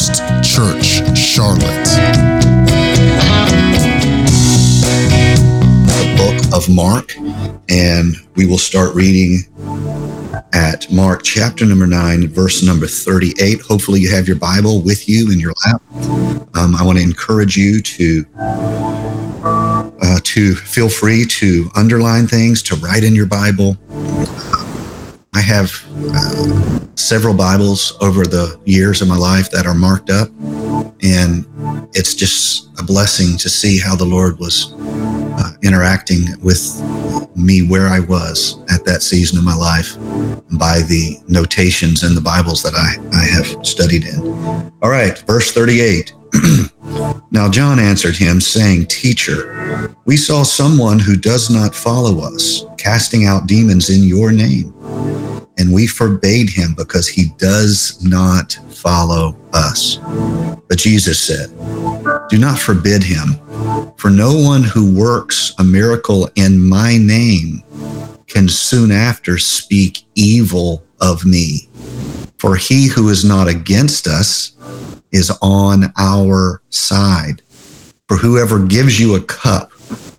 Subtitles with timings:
[0.00, 1.84] First Church, Charlotte.
[5.84, 7.14] The book of Mark,
[7.68, 9.40] and we will start reading
[10.54, 13.60] at Mark chapter number 9, verse number 38.
[13.60, 15.82] Hopefully, you have your Bible with you in your lap.
[16.56, 18.24] Um, I want to encourage you to.
[20.02, 23.76] Uh, to feel free to underline things, to write in your Bible.
[25.32, 25.72] I have
[26.12, 30.28] uh, several Bibles over the years of my life that are marked up,
[31.02, 31.46] and
[31.94, 36.60] it's just a blessing to see how the Lord was uh, interacting with
[37.36, 39.96] me where I was at that season of my life
[40.58, 44.72] by the notations in the Bibles that I, I have studied in.
[44.82, 46.12] All right, verse 38.
[47.30, 53.26] now John answered him, saying, Teacher, we saw someone who does not follow us, casting
[53.26, 54.74] out demons in your name.
[55.58, 59.98] And we forbade him because he does not follow us.
[60.68, 61.50] But Jesus said,
[62.28, 63.38] Do not forbid him,
[63.96, 67.62] for no one who works a miracle in my name
[68.26, 71.68] can soon after speak evil of me.
[72.38, 74.52] For he who is not against us
[75.12, 77.42] is on our side.
[78.08, 79.72] For whoever gives you a cup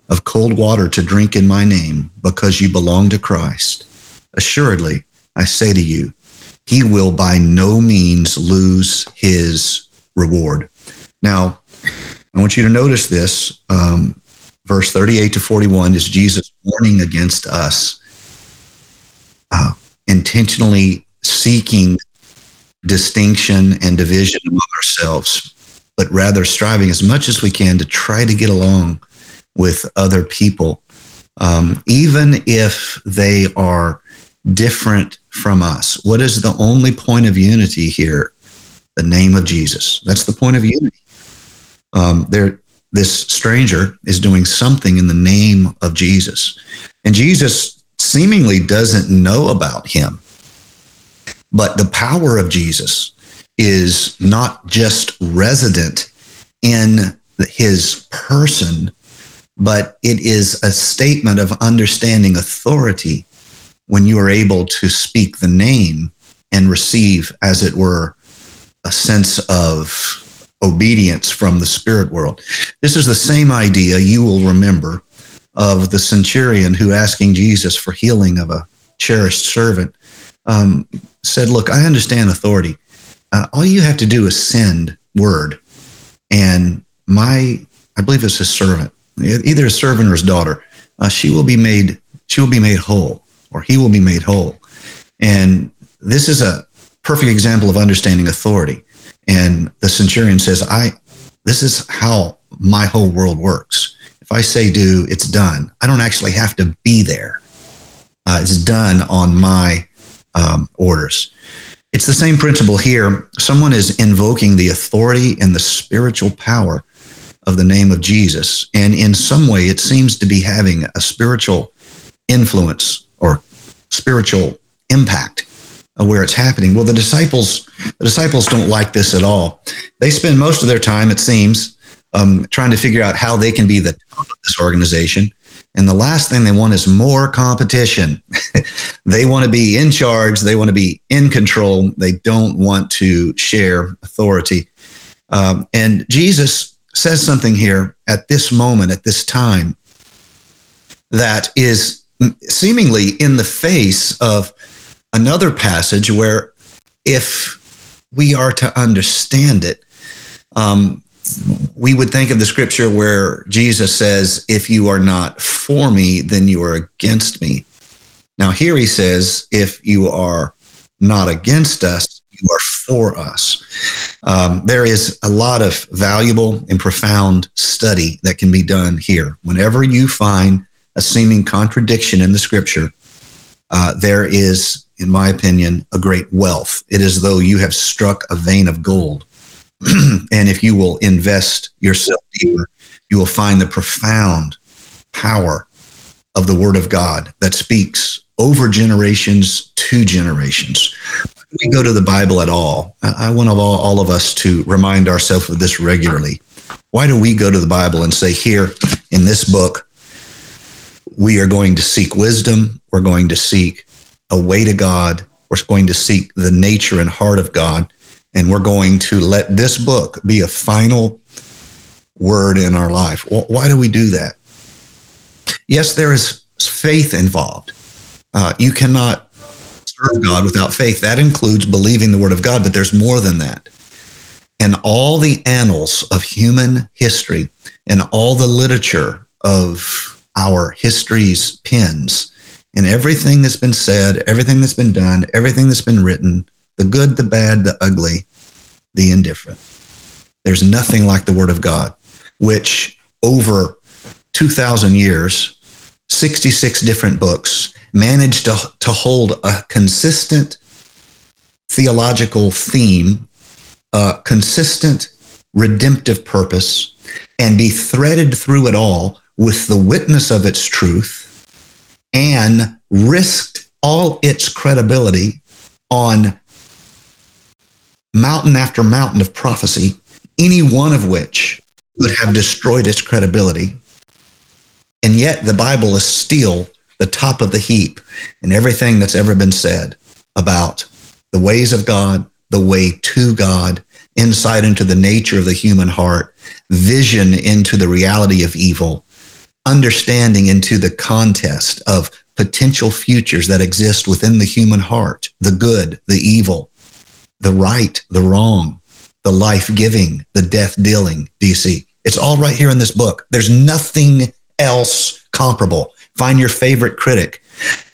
[0.08, 3.86] of cold water to drink in my name because you belong to Christ,
[4.34, 5.04] assuredly,
[5.36, 6.12] I say to you,
[6.66, 10.68] he will by no means lose his reward.
[11.22, 11.60] Now,
[12.34, 13.60] I want you to notice this.
[13.68, 14.20] Um,
[14.66, 18.00] verse 38 to 41 is Jesus warning against us
[19.50, 19.72] uh,
[20.06, 21.98] intentionally seeking
[22.86, 25.54] distinction and division among ourselves,
[25.96, 29.00] but rather striving as much as we can to try to get along
[29.56, 30.82] with other people,
[31.40, 34.00] um, even if they are
[34.54, 36.04] different from us.
[36.04, 38.32] What is the only point of unity here?
[38.96, 40.00] The name of Jesus.
[40.00, 40.98] That's the point of unity.
[41.94, 42.60] Um, there,
[42.90, 46.58] this stranger is doing something in the name of Jesus,
[47.04, 50.21] and Jesus seemingly doesn't know about him.
[51.52, 53.12] But the power of Jesus
[53.58, 56.10] is not just resident
[56.62, 57.18] in
[57.48, 58.90] his person,
[59.56, 63.26] but it is a statement of understanding authority
[63.86, 66.12] when you are able to speak the name
[66.50, 68.16] and receive, as it were,
[68.84, 72.40] a sense of obedience from the spirit world.
[72.80, 75.02] This is the same idea you will remember
[75.54, 78.66] of the centurion who asking Jesus for healing of a
[78.98, 79.94] cherished servant
[80.46, 80.88] um,
[81.24, 82.76] said, Look, I understand authority.
[83.32, 85.58] Uh, all you have to do is send word.
[86.30, 87.64] And my,
[87.96, 90.64] I believe it's his servant, either his servant or his daughter,
[90.98, 94.22] uh, she will be made, she will be made whole or he will be made
[94.22, 94.58] whole.
[95.20, 96.66] And this is a
[97.02, 98.82] perfect example of understanding authority.
[99.28, 100.90] And the centurion says, I,
[101.44, 103.96] this is how my whole world works.
[104.20, 105.70] If I say do, it's done.
[105.80, 107.40] I don't actually have to be there.
[108.26, 109.86] Uh, it's done on my
[110.34, 111.32] um, orders.
[111.92, 113.28] It's the same principle here.
[113.38, 116.84] Someone is invoking the authority and the spiritual power
[117.46, 118.68] of the name of Jesus.
[118.72, 121.72] And in some way, it seems to be having a spiritual
[122.28, 123.42] influence or
[123.90, 125.46] spiritual impact
[125.96, 126.74] where it's happening.
[126.74, 127.66] Well, the disciples,
[127.98, 129.62] the disciples don't like this at all.
[130.00, 131.76] They spend most of their time, it seems,
[132.14, 135.30] um, trying to figure out how they can be the top of this organization.
[135.74, 138.22] And the last thing they want is more competition.
[139.06, 140.40] they want to be in charge.
[140.40, 141.92] They want to be in control.
[141.96, 144.68] They don't want to share authority.
[145.30, 149.76] Um, and Jesus says something here at this moment, at this time,
[151.10, 152.04] that is
[152.42, 154.52] seemingly in the face of
[155.12, 156.52] another passage where
[157.04, 159.84] if we are to understand it,
[160.54, 161.02] um,
[161.74, 166.20] we would think of the scripture where Jesus says, If you are not for me,
[166.20, 167.64] then you are against me.
[168.38, 170.54] Now, here he says, If you are
[171.00, 174.18] not against us, you are for us.
[174.22, 179.38] Um, there is a lot of valuable and profound study that can be done here.
[179.42, 180.66] Whenever you find
[180.96, 182.92] a seeming contradiction in the scripture,
[183.70, 186.82] uh, there is, in my opinion, a great wealth.
[186.88, 189.24] It is though you have struck a vein of gold.
[190.32, 192.68] and if you will invest yourself deeper,
[193.10, 194.56] you will find the profound
[195.12, 195.66] power
[196.34, 200.94] of the Word of God that speaks over generations to generations.
[201.62, 202.96] We go to the Bible at all.
[203.02, 206.40] I want all, all of us to remind ourselves of this regularly.
[206.92, 208.70] Why do we go to the Bible and say, here
[209.10, 209.88] in this book,
[211.18, 212.80] we are going to seek wisdom.
[212.90, 213.86] We're going to seek
[214.30, 215.26] a way to God.
[215.50, 217.92] We're going to seek the nature and heart of God.
[218.34, 221.20] And we're going to let this book be a final
[222.18, 223.26] word in our life.
[223.30, 224.36] Why do we do that?
[225.68, 227.72] Yes, there is faith involved.
[228.34, 229.34] Uh, you cannot
[229.86, 231.00] serve God without faith.
[231.00, 233.68] That includes believing the word of God, but there's more than that.
[234.60, 237.48] And all the annals of human history
[237.86, 242.32] and all the literature of our history's pens
[242.74, 246.48] and everything that's been said, everything that's been done, everything that's been written,
[246.82, 248.26] the good, the bad, the ugly,
[248.94, 249.58] the indifferent.
[250.44, 251.94] There's nothing like the Word of God,
[252.38, 253.78] which over
[254.32, 255.60] 2,000 years,
[256.08, 260.58] 66 different books, managed to, to hold a consistent
[261.68, 263.28] theological theme,
[263.92, 265.12] a consistent
[265.54, 266.96] redemptive purpose,
[267.38, 271.46] and be threaded through it all with the witness of its truth
[272.12, 275.42] and risked all its credibility
[275.92, 276.40] on
[278.14, 279.98] mountain after mountain of prophecy,
[280.38, 281.60] any one of which
[281.98, 283.76] would have destroyed its credibility.
[285.02, 286.68] And yet the Bible is still
[286.98, 288.00] the top of the heap
[288.42, 289.96] in everything that's ever been said
[290.36, 290.86] about
[291.32, 293.82] the ways of God, the way to God,
[294.16, 296.34] insight into the nature of the human heart,
[296.70, 299.04] vision into the reality of evil,
[299.66, 306.00] understanding into the contest of potential futures that exist within the human heart, the good,
[306.06, 306.70] the evil,
[307.42, 308.80] the right, the wrong,
[309.24, 311.28] the life giving, the death dealing.
[311.40, 311.86] Do you see?
[312.04, 313.26] It's all right here in this book.
[313.30, 315.92] There's nothing else comparable.
[316.16, 317.42] Find your favorite critic.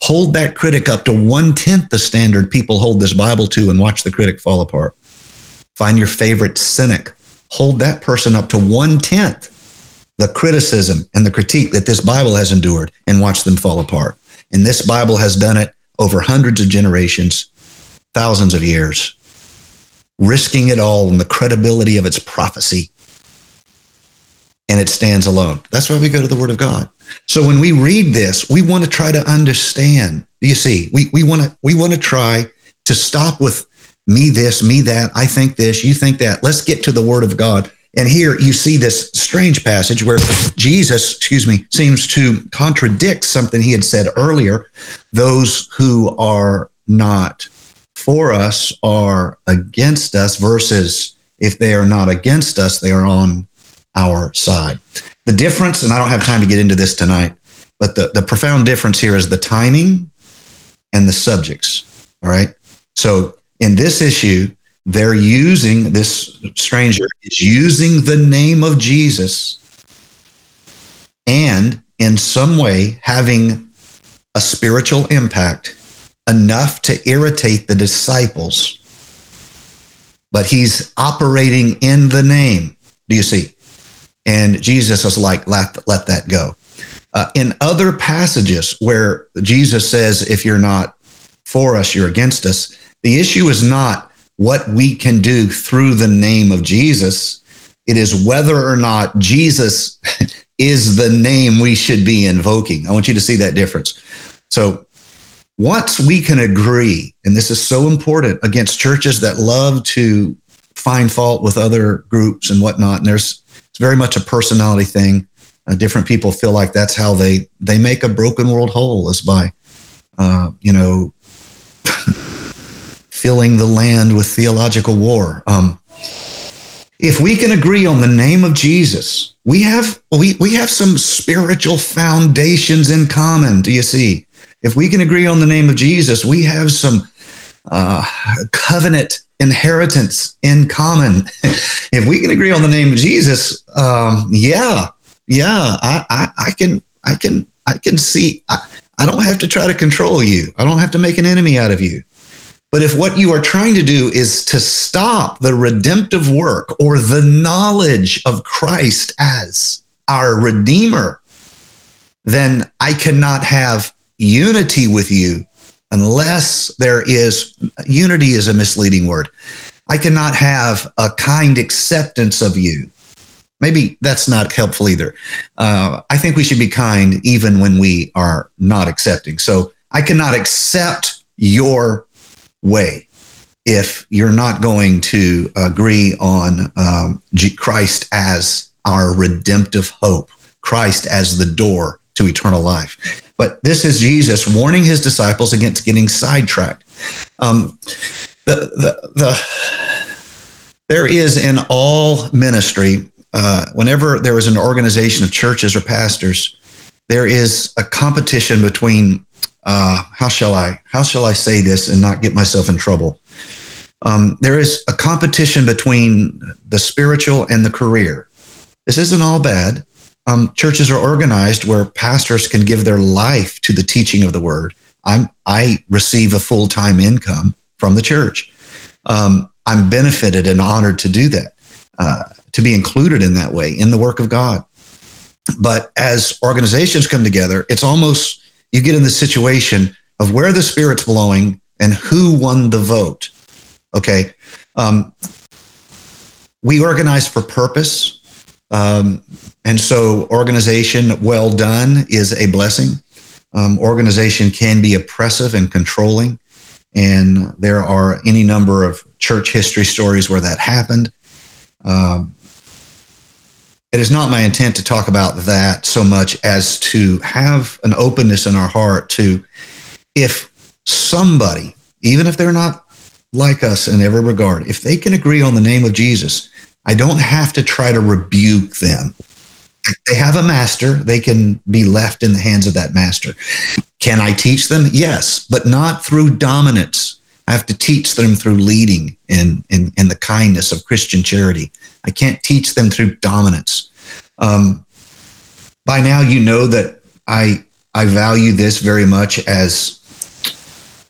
[0.01, 3.79] Hold that critic up to one tenth the standard people hold this Bible to and
[3.79, 4.95] watch the critic fall apart.
[5.75, 7.13] Find your favorite cynic.
[7.51, 9.55] Hold that person up to one tenth
[10.19, 14.17] the criticism and the critique that this Bible has endured and watch them fall apart.
[14.51, 17.51] And this Bible has done it over hundreds of generations,
[18.13, 19.15] thousands of years,
[20.19, 22.91] risking it all in the credibility of its prophecy.
[24.67, 25.61] And it stands alone.
[25.71, 26.89] That's why we go to the Word of God.
[27.25, 30.27] So when we read this, we want to try to understand.
[30.41, 32.45] You see, we, we want to we want to try
[32.85, 33.65] to stop with
[34.05, 36.43] me this, me that, I think this, you think that.
[36.43, 40.19] Let's get to the Word of God and here you see this strange passage where
[40.55, 44.67] Jesus, excuse me, seems to contradict something he had said earlier.
[45.11, 47.47] Those who are not
[47.99, 53.47] for us are against us, versus if they are not against us, they are on
[53.95, 54.79] our side.
[55.25, 57.35] The difference, and I don't have time to get into this tonight,
[57.79, 60.11] but the, the profound difference here is the timing
[60.93, 62.07] and the subjects.
[62.23, 62.53] All right.
[62.95, 64.55] So in this issue,
[64.85, 69.59] they're using this stranger is using the name of Jesus
[71.27, 73.69] and in some way having
[74.35, 75.75] a spiritual impact
[76.29, 78.77] enough to irritate the disciples
[80.31, 82.75] but he's operating in the name
[83.07, 83.53] do you see
[84.25, 86.55] and jesus is like let, let that go
[87.13, 90.97] uh, in other passages where jesus says if you're not
[91.45, 94.09] for us you're against us the issue is not
[94.39, 97.43] what we can do through the name of Jesus.
[97.87, 99.99] It is whether or not Jesus
[100.57, 102.87] is the name we should be invoking.
[102.87, 104.01] I want you to see that difference.
[104.49, 104.85] So,
[105.59, 110.35] once we can agree, and this is so important against churches that love to
[110.73, 115.27] find fault with other groups and whatnot, and there's it's very much a personality thing.
[115.67, 119.21] Uh, different people feel like that's how they they make a broken world whole is
[119.21, 119.51] by,
[120.17, 121.13] uh, you know.
[123.09, 125.43] filling the land with theological war.
[125.45, 125.77] Um,
[126.99, 130.97] if we can agree on the name of Jesus, we have we we have some
[130.97, 133.61] spiritual foundations in common.
[133.61, 134.25] Do you see?
[134.61, 137.07] If we can agree on the name of Jesus, we have some
[137.71, 138.05] uh,
[138.51, 141.23] covenant inheritance in common.
[141.43, 144.87] if we can agree on the name of Jesus, um, yeah,
[145.27, 148.43] yeah, I, I, I, can, I can, I can see.
[148.49, 150.53] I, I don't have to try to control you.
[150.57, 152.03] I don't have to make an enemy out of you.
[152.71, 156.99] But if what you are trying to do is to stop the redemptive work or
[156.99, 161.21] the knowledge of Christ as our Redeemer,
[162.25, 165.45] then I cannot have unity with you
[165.91, 167.57] unless there is
[167.87, 169.29] unity is a misleading word.
[169.87, 172.91] I cannot have a kind acceptance of you.
[173.59, 175.15] Maybe that's not helpful either.
[175.57, 179.39] Uh, I think we should be kind even when we are not accepting.
[179.39, 182.05] So I cannot accept your
[182.61, 183.07] way
[183.65, 187.21] if you're not going to agree on um,
[187.57, 190.29] Christ as our redemptive hope,
[190.61, 193.23] Christ as the door to eternal life.
[193.37, 196.83] But this is Jesus warning his disciples against getting sidetracked.
[197.39, 197.79] Um,
[198.45, 199.31] the, the, the,
[200.89, 206.57] There is in all ministry, uh, whenever there is an organization of churches or pastors,
[207.09, 209.23] there is a competition between
[209.65, 213.19] uh, how shall I how shall I say this and not get myself in trouble?
[214.01, 218.27] Um, there is a competition between the spiritual and the career.
[218.87, 219.85] This isn't all bad.
[220.27, 224.39] Um, churches are organized where pastors can give their life to the teaching of the
[224.39, 224.75] word.
[225.05, 228.51] I'm I receive a full time income from the church.
[229.05, 231.53] Um, I'm benefited and honored to do that,
[231.97, 234.63] uh, to be included in that way in the work of God.
[235.59, 240.61] But as organizations come together, it's almost you get in the situation of where the
[240.61, 243.29] spirit's blowing and who won the vote.
[243.95, 244.33] Okay.
[244.75, 245.13] Um,
[246.61, 248.19] we organize for purpose.
[248.69, 249.23] Um,
[249.69, 253.03] and so, organization well done is a blessing.
[253.53, 256.39] Um, organization can be oppressive and controlling.
[256.95, 261.13] And there are any number of church history stories where that happened.
[261.85, 262.33] Um,
[263.91, 267.93] it is not my intent to talk about that so much as to have an
[267.93, 269.45] openness in our heart to
[270.15, 270.51] if
[270.87, 272.85] somebody, even if they're not
[273.33, 276.49] like us in every regard, if they can agree on the name of Jesus,
[276.87, 279.13] I don't have to try to rebuke them.
[280.07, 283.33] They have a master, they can be left in the hands of that master.
[283.99, 284.85] Can I teach them?
[284.91, 287.19] Yes, but not through dominance.
[287.47, 291.71] I have to teach them through leading and, and, and the kindness of Christian charity.
[292.03, 293.89] I can't teach them through dominance.
[294.37, 294.85] Um,
[295.85, 299.99] by now, you know that I I value this very much as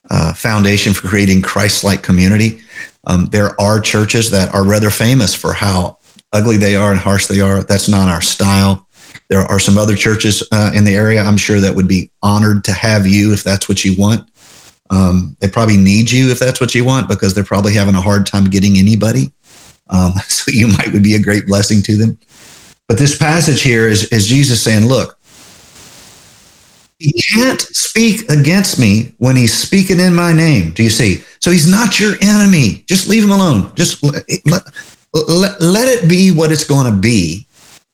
[0.09, 2.61] a foundation for creating Christ-like community.
[3.05, 5.98] Um, there are churches that are rather famous for how
[6.33, 7.63] ugly they are and harsh they are.
[7.63, 8.87] That's not our style.
[9.29, 11.21] There are some other churches uh, in the area.
[11.21, 14.29] I'm sure that would be honored to have you if that's what you want.
[14.89, 18.01] Um, they probably need you if that's what you want because they're probably having a
[18.01, 19.31] hard time getting anybody.
[19.89, 22.17] Um, so you might would be a great blessing to them.
[22.87, 25.19] But this passage here is, is Jesus saying, look,
[26.97, 30.71] he can't speak against me when he's speaking in my name.
[30.71, 31.23] Do you see?
[31.39, 32.83] So he's not your enemy.
[32.87, 33.71] Just leave him alone.
[33.75, 34.03] Just
[35.13, 37.45] let, let it be what it's going to be.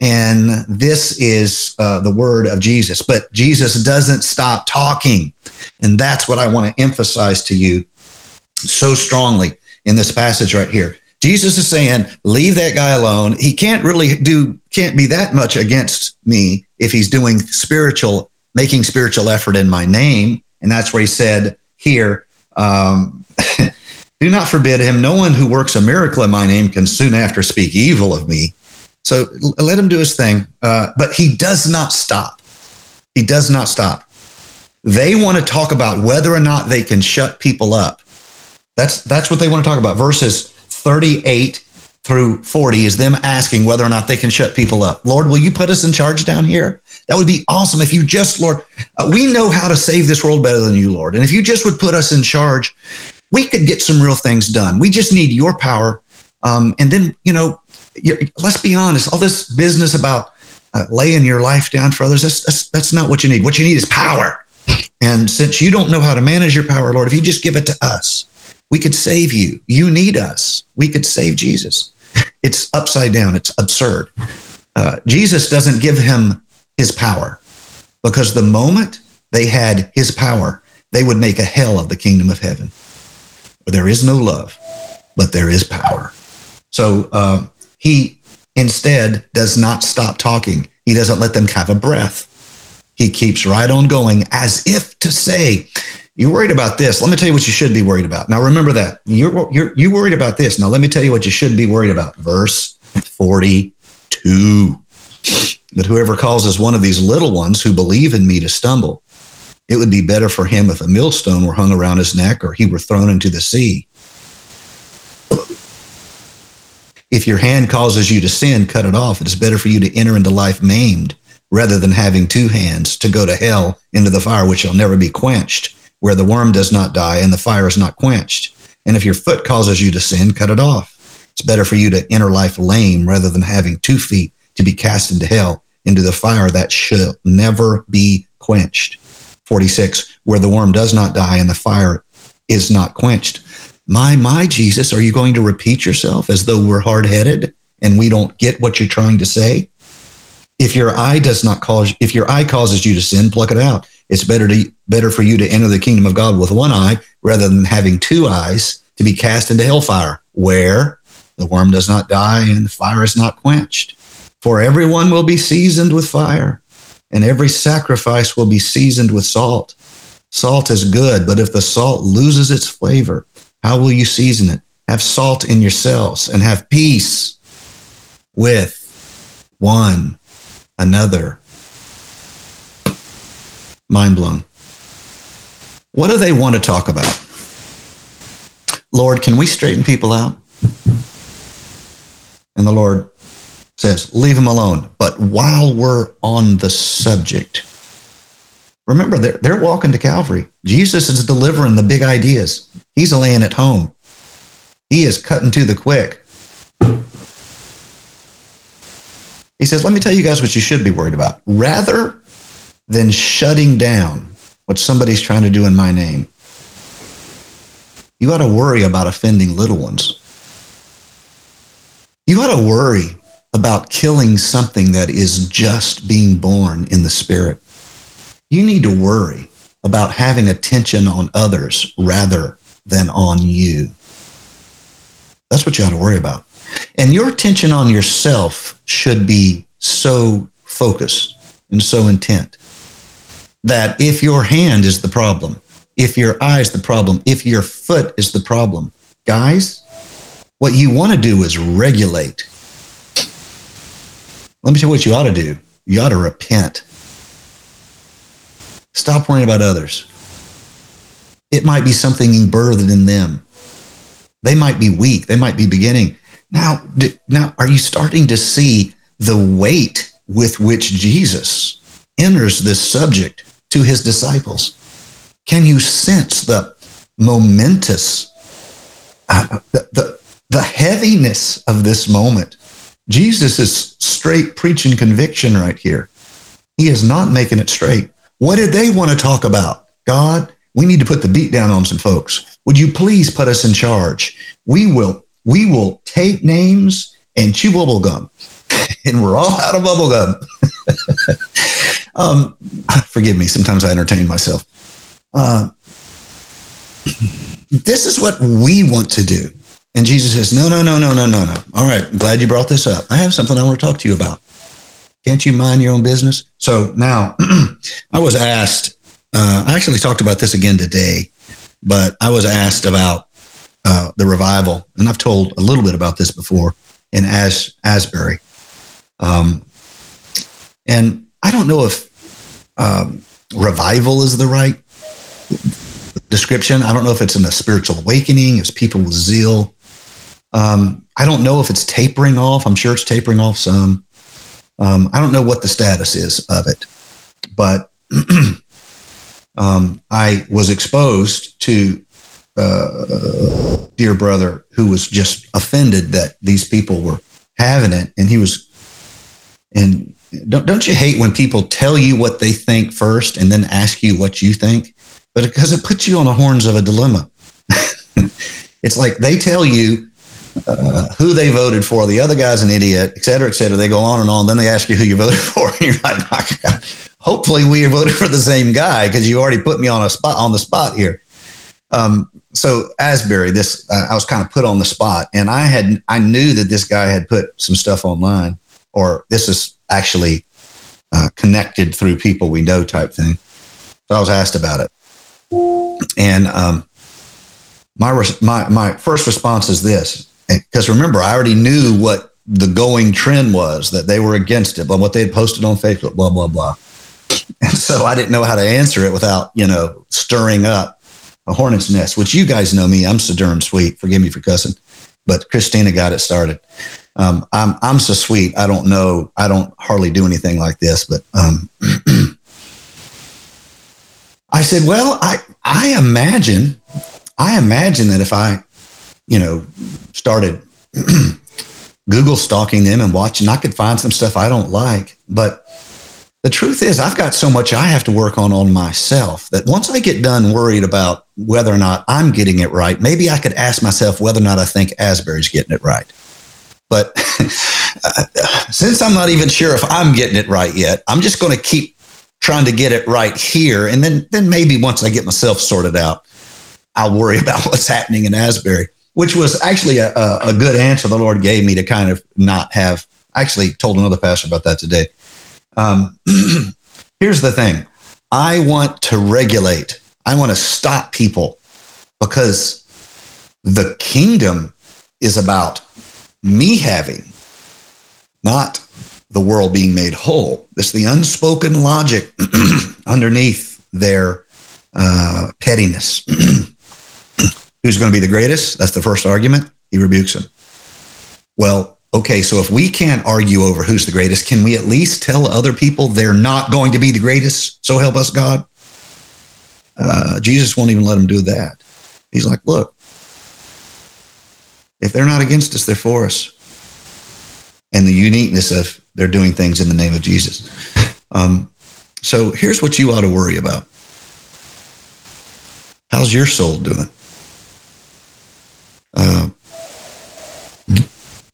[0.01, 3.01] And this is uh, the word of Jesus.
[3.01, 5.33] But Jesus doesn't stop talking.
[5.81, 7.85] And that's what I want to emphasize to you
[8.55, 10.97] so strongly in this passage right here.
[11.21, 13.37] Jesus is saying, leave that guy alone.
[13.39, 18.83] He can't really do, can't be that much against me if he's doing spiritual, making
[18.83, 20.43] spiritual effort in my name.
[20.61, 23.25] And that's where he said here, um,
[24.25, 25.01] do not forbid him.
[25.01, 28.27] No one who works a miracle in my name can soon after speak evil of
[28.27, 28.53] me.
[29.03, 29.25] So
[29.57, 30.47] let him do his thing.
[30.61, 32.41] Uh, but he does not stop.
[33.13, 34.09] He does not stop.
[34.83, 38.01] They want to talk about whether or not they can shut people up.
[38.75, 39.97] That's that's what they want to talk about.
[39.97, 41.63] Verses 38
[42.03, 45.03] through 40 is them asking whether or not they can shut people up.
[45.05, 46.81] Lord, will you put us in charge down here?
[47.07, 48.63] That would be awesome if you just, Lord,
[48.97, 51.15] uh, we know how to save this world better than you, Lord.
[51.15, 52.75] And if you just would put us in charge,
[53.31, 54.79] we could get some real things done.
[54.79, 56.01] We just need your power.
[56.43, 57.61] Um, and then, you know,
[58.37, 60.33] let's be honest, all this business about
[60.73, 63.43] uh, laying your life down for others, that's, that's, that's not what you need.
[63.43, 64.45] What you need is power.
[65.01, 67.55] And since you don't know how to manage your power, Lord, if you just give
[67.55, 68.25] it to us,
[68.71, 69.59] we could save you.
[69.67, 70.63] You need us.
[70.75, 71.93] We could save Jesus.
[72.43, 73.35] It's upside down.
[73.35, 74.09] It's absurd.
[74.75, 76.45] Uh, Jesus doesn't give him
[76.77, 77.39] his power
[78.03, 78.99] because the moment
[79.31, 82.71] they had his power, they would make a hell of the kingdom of heaven.
[83.65, 84.57] There is no love,
[85.15, 86.11] but there is power.
[86.71, 87.47] So uh,
[87.79, 88.21] he
[88.55, 90.67] instead does not stop talking.
[90.85, 92.31] He doesn't let them have a breath.
[92.95, 95.67] He keeps right on going as if to say,
[96.15, 97.01] you're worried about this.
[97.01, 98.29] Let me tell you what you should be worried about.
[98.29, 99.01] Now remember that.
[99.05, 100.57] You're you're you worried about this.
[100.57, 102.15] Now let me tell you what you should be worried about.
[102.15, 104.79] Verse 42.
[105.75, 109.03] But whoever causes one of these little ones who believe in me to stumble,
[109.67, 112.53] it would be better for him if a millstone were hung around his neck or
[112.53, 113.87] he were thrown into the sea.
[117.11, 119.21] If your hand causes you to sin, cut it off.
[119.21, 121.15] It is better for you to enter into life maimed
[121.51, 124.97] rather than having two hands to go to hell into the fire which shall never
[124.97, 128.55] be quenched where the worm does not die and the fire is not quenched.
[128.85, 131.27] And if your foot causes you to sin, cut it off.
[131.31, 134.73] It's better for you to enter life lame rather than having two feet to be
[134.73, 138.99] cast into hell, into the fire that shall never be quenched.
[139.45, 142.03] 46, where the worm does not die and the fire
[142.47, 143.41] is not quenched.
[143.87, 147.99] My, my, Jesus, are you going to repeat yourself as though we're hard headed and
[147.99, 149.69] we don't get what you're trying to say?
[150.57, 153.57] If your eye does not cause, if your eye causes you to sin, pluck it
[153.57, 153.87] out.
[154.09, 156.97] It's better to better for you to enter the kingdom of God with one eye
[157.23, 160.99] rather than having two eyes to be cast into hellfire, where
[161.37, 163.97] The worm does not die, and the fire is not quenched.
[164.41, 166.61] For everyone will be seasoned with fire,
[167.15, 169.73] and every sacrifice will be seasoned with salt.
[170.31, 173.25] Salt is good, but if the salt loses its flavor,
[173.63, 174.61] how will you season it?
[174.89, 177.39] Have salt in yourselves and have peace
[178.35, 178.81] with
[179.59, 180.19] one
[180.77, 181.39] another.
[183.89, 184.43] Mind blown.
[185.93, 187.21] What do they want to talk about?
[188.91, 190.37] Lord, can we straighten people out?
[192.57, 193.09] And the Lord
[193.85, 194.89] says, leave them alone.
[194.97, 197.63] But while we're on the subject,
[198.87, 200.47] remember, they're, they're walking to Calvary.
[200.65, 202.67] Jesus is delivering the big ideas.
[202.95, 203.93] He's laying it home.
[204.89, 206.23] He is cutting to the quick.
[209.59, 211.41] He says, let me tell you guys what you should be worried about.
[211.45, 212.21] Rather
[212.87, 216.27] than shutting down what somebody's trying to do in my name,
[218.19, 220.19] you ought to worry about offending little ones.
[222.25, 223.15] You ought to worry
[223.55, 227.57] about killing something that is just being born in the spirit.
[228.49, 229.47] You need to worry
[229.81, 233.89] about having attention on others rather than on you.
[235.49, 236.43] That's what you ought to worry about.
[236.95, 241.37] And your attention on yourself should be so focused
[241.71, 242.57] and so intent
[243.63, 245.61] that if your hand is the problem,
[245.95, 248.91] if your eye is the problem, if your foot is the problem,
[249.25, 249.81] guys,
[250.59, 252.49] what you want to do is regulate.
[254.65, 255.57] Let me tell you what you ought to do.
[255.85, 256.83] You ought to repent.
[258.95, 260.11] Stop worrying about others.
[261.51, 263.45] It might be something birthed in them.
[264.41, 265.27] They might be weak.
[265.27, 266.17] They might be beginning.
[266.49, 266.81] Now,
[267.27, 271.79] now, are you starting to see the weight with which Jesus
[272.17, 274.81] enters this subject to his disciples?
[275.45, 276.75] Can you sense the
[277.19, 278.31] momentous,
[279.29, 280.19] uh, the, the,
[280.49, 282.54] the heaviness of this moment?
[283.09, 286.09] Jesus is straight preaching conviction right here.
[286.77, 288.09] He is not making it straight.
[288.39, 289.87] What did they want to talk about?
[290.05, 292.57] God, we need to put the beat down on some folks.
[292.65, 294.57] Would you please put us in charge?
[294.65, 298.29] We will, we will take names and chew bubble gum.
[299.05, 300.35] and we're all out of bubble gum.
[302.15, 302.57] um,
[303.05, 303.45] forgive me.
[303.45, 304.65] Sometimes I entertain myself.
[305.33, 305.69] Uh,
[307.69, 309.49] this is what we want to do.
[309.95, 311.55] And Jesus says, no, no, no, no, no, no, no.
[311.73, 312.03] All right.
[312.03, 313.05] I'm glad you brought this up.
[313.09, 314.41] I have something I want to talk to you about.
[315.23, 316.43] Can't you mind your own business?
[316.57, 317.35] So now
[318.11, 318.97] I was asked,
[319.33, 321.31] uh, I actually talked about this again today,
[321.81, 323.29] but I was asked about
[323.85, 324.85] uh, the revival.
[324.97, 326.75] And I've told a little bit about this before
[327.13, 328.39] in As, Asbury.
[329.21, 329.65] Um,
[330.85, 332.11] and I don't know if
[332.77, 333.23] um,
[333.55, 334.75] revival is the right
[336.29, 336.83] description.
[336.83, 339.73] I don't know if it's in a spiritual awakening, it's people with zeal.
[340.55, 342.65] Um, I don't know if it's tapering off.
[342.65, 344.05] I'm sure it's tapering off some.
[344.79, 346.85] Um, I don't know what the status is of it,
[347.55, 347.91] but
[349.57, 352.05] um, I was exposed to
[352.55, 357.19] uh, dear brother who was just offended that these people were
[357.57, 358.71] having it, and he was.
[359.75, 360.15] And
[360.47, 364.01] don't don't you hate when people tell you what they think first and then ask
[364.01, 364.95] you what you think?
[365.33, 367.29] But because it puts you on the horns of a dilemma.
[368.83, 370.09] it's like they tell you
[370.67, 373.77] uh, who they voted for, the other guy's an idiot, et cetera, et cetera.
[373.77, 374.47] They go on and on.
[374.47, 376.83] Then they ask you who you voted for, and you're like,
[377.19, 380.37] hopefully we voted for the same guy because you already put me on a spot
[380.37, 381.21] on the spot here.
[381.91, 385.61] Um, so Asbury, this uh, I was kind of put on the spot, and I
[385.61, 388.57] had I knew that this guy had put some stuff online,
[388.93, 390.45] or this is actually
[391.11, 393.37] uh, connected through people we know type thing.
[394.07, 394.91] So I was asked about it,
[396.17, 396.87] and um,
[397.97, 403.11] my my my first response is this: because remember, I already knew what the going
[403.11, 406.29] trend was that they were against it, but what they had posted on Facebook, blah
[406.29, 406.75] blah blah.
[407.61, 411.01] And so I didn't know how to answer it without you know stirring up
[411.47, 412.17] a hornet's nest.
[412.17, 413.99] Which you guys know me, I'm so darn sweet.
[413.99, 414.73] Forgive me for cussing,
[415.25, 416.59] but Christina got it started.
[417.15, 418.57] Um, I'm I'm so sweet.
[418.57, 419.31] I don't know.
[419.37, 421.69] I don't hardly do anything like this, but um,
[424.51, 426.79] I said, well, I I imagine
[427.37, 428.63] I imagine that if I
[429.27, 429.65] you know,
[430.13, 430.61] started
[432.09, 435.17] Google stalking them and watching, I could find some stuff I don't like.
[435.27, 435.65] But
[436.43, 439.65] the truth is, I've got so much I have to work on on myself that
[439.65, 443.39] once I get done worried about whether or not I'm getting it right, maybe I
[443.39, 446.05] could ask myself whether or not I think Asbury's getting it right.
[446.87, 447.17] But
[448.69, 451.61] since I'm not even sure if I'm getting it right yet, I'm just going to
[451.61, 451.97] keep
[452.41, 453.87] trying to get it right here.
[453.87, 456.27] And then, then maybe once I get myself sorted out,
[456.95, 458.89] I'll worry about what's happening in Asbury.
[459.15, 462.71] Which was actually a, a, good answer the Lord gave me to kind of not
[462.73, 463.07] have.
[463.33, 465.07] I actually told another pastor about that today.
[465.77, 466.19] Um,
[467.19, 467.87] here's the thing
[468.31, 471.59] I want to regulate, I want to stop people
[472.19, 472.83] because
[473.63, 474.73] the kingdom
[475.21, 475.81] is about
[476.43, 477.23] me having,
[478.43, 478.85] not
[479.31, 480.67] the world being made whole.
[480.77, 482.33] It's the unspoken logic
[483.07, 484.45] underneath their
[484.93, 486.25] uh, pettiness.
[487.85, 488.79] Who's going to be the greatest?
[488.79, 489.69] That's the first argument.
[489.91, 490.41] He rebukes him.
[491.55, 495.21] Well, okay, so if we can't argue over who's the greatest, can we at least
[495.21, 497.85] tell other people they're not going to be the greatest?
[497.85, 498.65] So help us God.
[499.97, 501.83] Uh, Jesus won't even let him do that.
[502.31, 502.95] He's like, look,
[504.99, 506.53] if they're not against us, they're for us.
[507.93, 510.71] And the uniqueness of they're doing things in the name of Jesus.
[511.29, 511.71] Um,
[512.23, 513.85] so here's what you ought to worry about.
[516.09, 517.09] How's your soul doing?
[519.15, 519.49] Uh,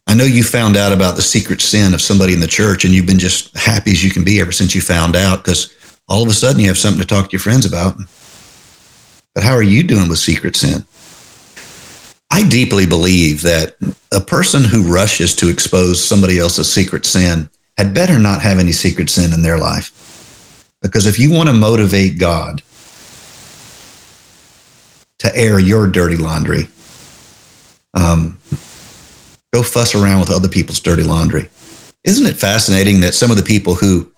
[0.07, 2.93] I know you found out about the secret sin of somebody in the church, and
[2.93, 5.73] you've been just happy as you can be ever since you found out because
[6.09, 7.95] all of a sudden you have something to talk to your friends about.
[9.33, 10.85] But how are you doing with secret sin?
[12.29, 13.75] I deeply believe that
[14.11, 18.71] a person who rushes to expose somebody else's secret sin had better not have any
[18.71, 19.91] secret sin in their life.
[20.81, 22.61] Because if you want to motivate God
[25.19, 26.67] to air your dirty laundry,
[27.93, 28.37] um,
[29.53, 31.49] go fuss around with other people's dirty laundry.
[32.03, 34.11] Isn't it fascinating that some of the people who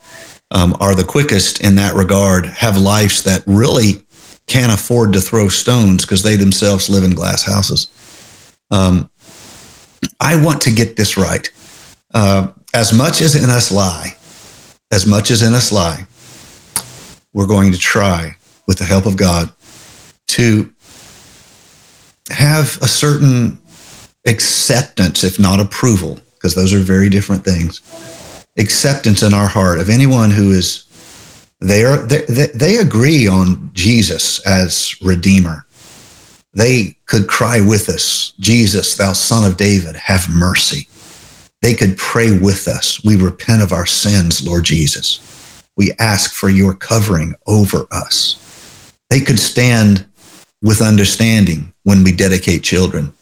[0.52, 4.04] um, are the quickest in that regard have lives that really
[4.48, 7.88] can't afford to throw stones because they themselves live in glass houses?
[8.72, 9.10] Um,
[10.20, 11.52] I want to get this right.
[12.14, 14.16] Uh, as much as in us lie,
[14.92, 16.06] as much as in us lie,
[17.34, 18.36] we're going to try,
[18.68, 19.52] with the help of God,
[20.28, 20.72] to
[22.30, 23.60] have a certain
[24.26, 27.82] acceptance, if not approval, because those are very different things.
[28.58, 30.86] Acceptance in our heart of anyone who is
[31.60, 35.66] they are they, they agree on Jesus as Redeemer
[36.54, 40.88] they could cry with us, Jesus, thou son of David, have mercy.
[41.62, 43.04] They could pray with us.
[43.04, 45.20] We repent of our sins, Lord Jesus.
[45.76, 48.40] We ask for your covering over us.
[49.10, 50.06] They could stand
[50.62, 53.14] with understanding when we dedicate children.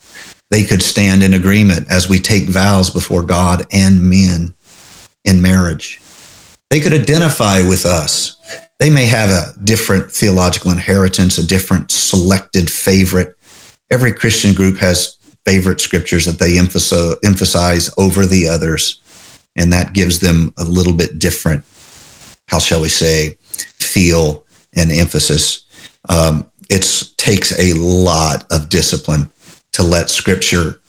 [0.51, 4.53] They could stand in agreement as we take vows before God and men
[5.25, 5.99] in marriage.
[6.69, 8.37] They could identify with us
[8.81, 13.37] they may have a different theological inheritance, a different selected favorite.
[13.91, 18.99] Every Christian group has favorite scriptures that they emphasize over the others,
[19.55, 21.63] and that gives them a little bit different,
[22.47, 23.37] how shall we say,
[23.77, 25.63] feel and emphasis.
[26.09, 29.29] Um, it takes a lot of discipline
[29.73, 30.81] to let scripture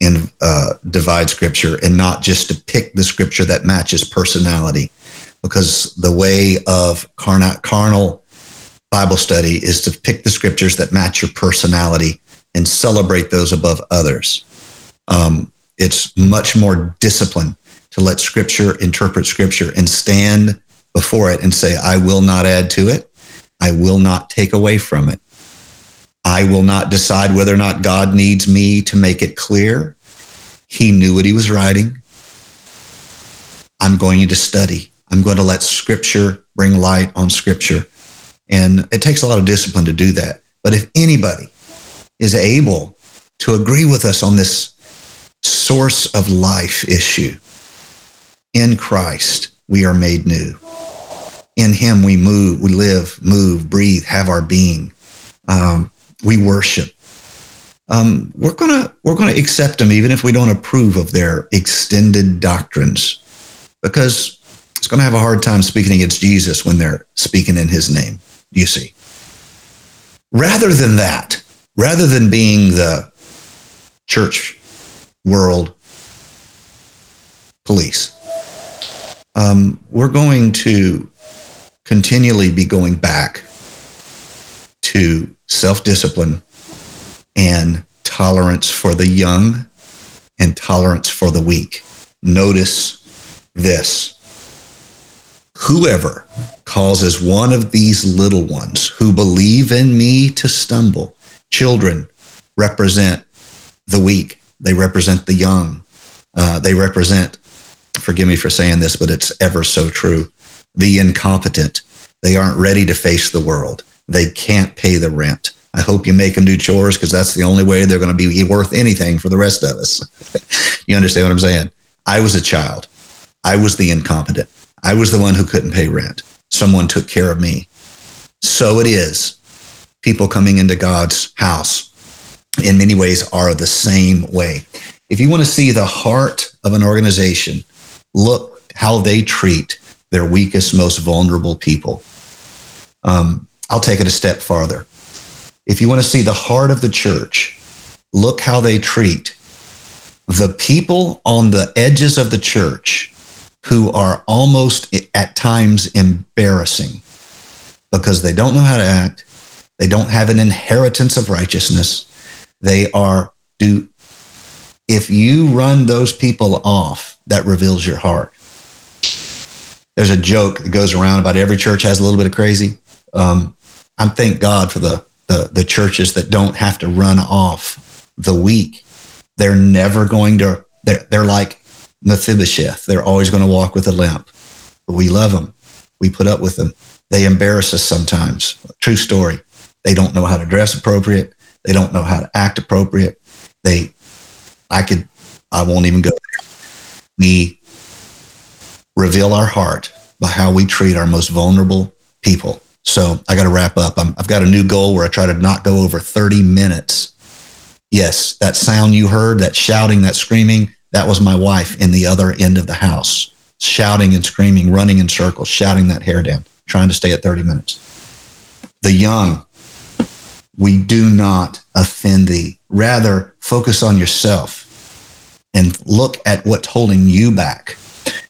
[0.00, 4.90] and uh, divide scripture and not just to pick the scripture that matches personality
[5.42, 8.24] because the way of carnal, carnal
[8.90, 12.20] Bible study is to pick the scriptures that match your personality
[12.54, 14.44] and celebrate those above others.
[15.08, 17.56] Um, it's much more discipline
[17.90, 20.60] to let scripture interpret scripture and stand
[20.94, 23.10] before it and say, I will not add to it.
[23.60, 25.20] I will not take away from it.
[26.24, 29.96] I will not decide whether or not God needs me to make it clear.
[30.66, 32.02] He knew what he was writing.
[33.80, 34.92] I'm going to study.
[35.10, 37.86] I'm going to let scripture bring light on scripture.
[38.48, 40.42] And it takes a lot of discipline to do that.
[40.62, 41.48] But if anybody
[42.18, 42.96] is able
[43.40, 44.74] to agree with us on this
[45.42, 47.38] source of life issue,
[48.54, 50.58] in Christ, we are made new.
[51.56, 54.92] In him, we move, we live, move, breathe, have our being.
[55.46, 55.90] Um,
[56.24, 56.92] we worship.
[57.88, 62.40] Um, we're gonna we're gonna accept them even if we don't approve of their extended
[62.40, 63.22] doctrines,
[63.82, 64.38] because
[64.76, 68.20] it's to have a hard time speaking against Jesus when they're speaking in his name,
[68.52, 68.92] you see.
[70.32, 71.42] Rather than that,
[71.76, 73.10] rather than being the
[74.06, 74.58] church
[75.24, 75.74] world
[77.64, 78.14] police,
[79.34, 81.10] um, we're going to
[81.84, 83.42] continually be going back
[84.82, 86.42] to self discipline
[87.36, 89.66] and tolerance for the young
[90.38, 91.82] and tolerance for the weak.
[92.22, 94.14] Notice this
[95.58, 96.26] Whoever
[96.64, 101.16] causes one of these little ones who believe in me to stumble,
[101.50, 102.08] children
[102.56, 103.24] represent
[103.86, 105.84] the weak, they represent the young,
[106.36, 107.38] uh, they represent,
[107.98, 110.30] forgive me for saying this, but it's ever so true,
[110.74, 111.82] the incompetent.
[112.22, 113.82] They aren't ready to face the world.
[114.08, 115.52] They can't pay the rent.
[115.74, 118.28] I hope you make them do chores because that's the only way they're going to
[118.30, 120.82] be worth anything for the rest of us.
[120.86, 121.70] you understand what I'm saying?
[122.06, 122.88] I was a child.
[123.44, 124.48] I was the incompetent.
[124.82, 126.22] I was the one who couldn't pay rent.
[126.50, 127.68] Someone took care of me.
[128.42, 129.38] So it is.
[130.02, 131.88] People coming into God's house
[132.64, 134.64] in many ways are the same way.
[135.10, 137.64] If you want to see the heart of an organization,
[138.14, 139.78] look how they treat
[140.10, 142.02] their weakest, most vulnerable people.
[143.02, 144.86] Um, I'll take it a step farther.
[145.66, 147.58] If you want to see the heart of the church,
[148.12, 149.36] look how they treat
[150.26, 153.12] the people on the edges of the church
[153.66, 157.02] who are almost at times embarrassing
[157.92, 159.24] because they don't know how to act.
[159.78, 162.06] They don't have an inheritance of righteousness.
[162.60, 163.88] They are do
[164.88, 168.32] if you run those people off, that reveals your heart.
[169.96, 172.78] There's a joke that goes around about every church has a little bit of crazy.
[173.12, 173.54] Um,
[173.98, 178.34] I'm thank God for the, the the churches that don't have to run off the
[178.34, 178.84] weak.
[179.36, 180.64] They're never going to.
[180.84, 181.60] They're, they're like
[182.02, 182.86] Mephibosheth.
[182.86, 184.30] They're always going to walk with a limp.
[184.86, 185.54] But we love them.
[186.00, 186.72] We put up with them.
[187.10, 188.56] They embarrass us sometimes.
[188.80, 189.40] True story.
[189.84, 191.34] They don't know how to dress appropriate.
[191.64, 193.20] They don't know how to act appropriate.
[193.64, 193.92] They,
[194.70, 195.08] I could,
[195.50, 196.46] I won't even go there.
[197.18, 197.60] We
[198.96, 202.62] reveal our heart by how we treat our most vulnerable people.
[202.88, 203.98] So I got to wrap up.
[203.98, 207.12] i have got a new goal where I try to not go over 30 minutes.
[207.90, 212.06] Yes, that sound you heard, that shouting, that screaming, that was my wife in the
[212.06, 216.46] other end of the house, shouting and screaming, running in circles, shouting that hair down,
[216.66, 217.78] trying to stay at 30 minutes.
[218.80, 219.44] The young,
[220.56, 222.58] we do not offend thee.
[222.70, 227.76] Rather, focus on yourself and look at what's holding you back.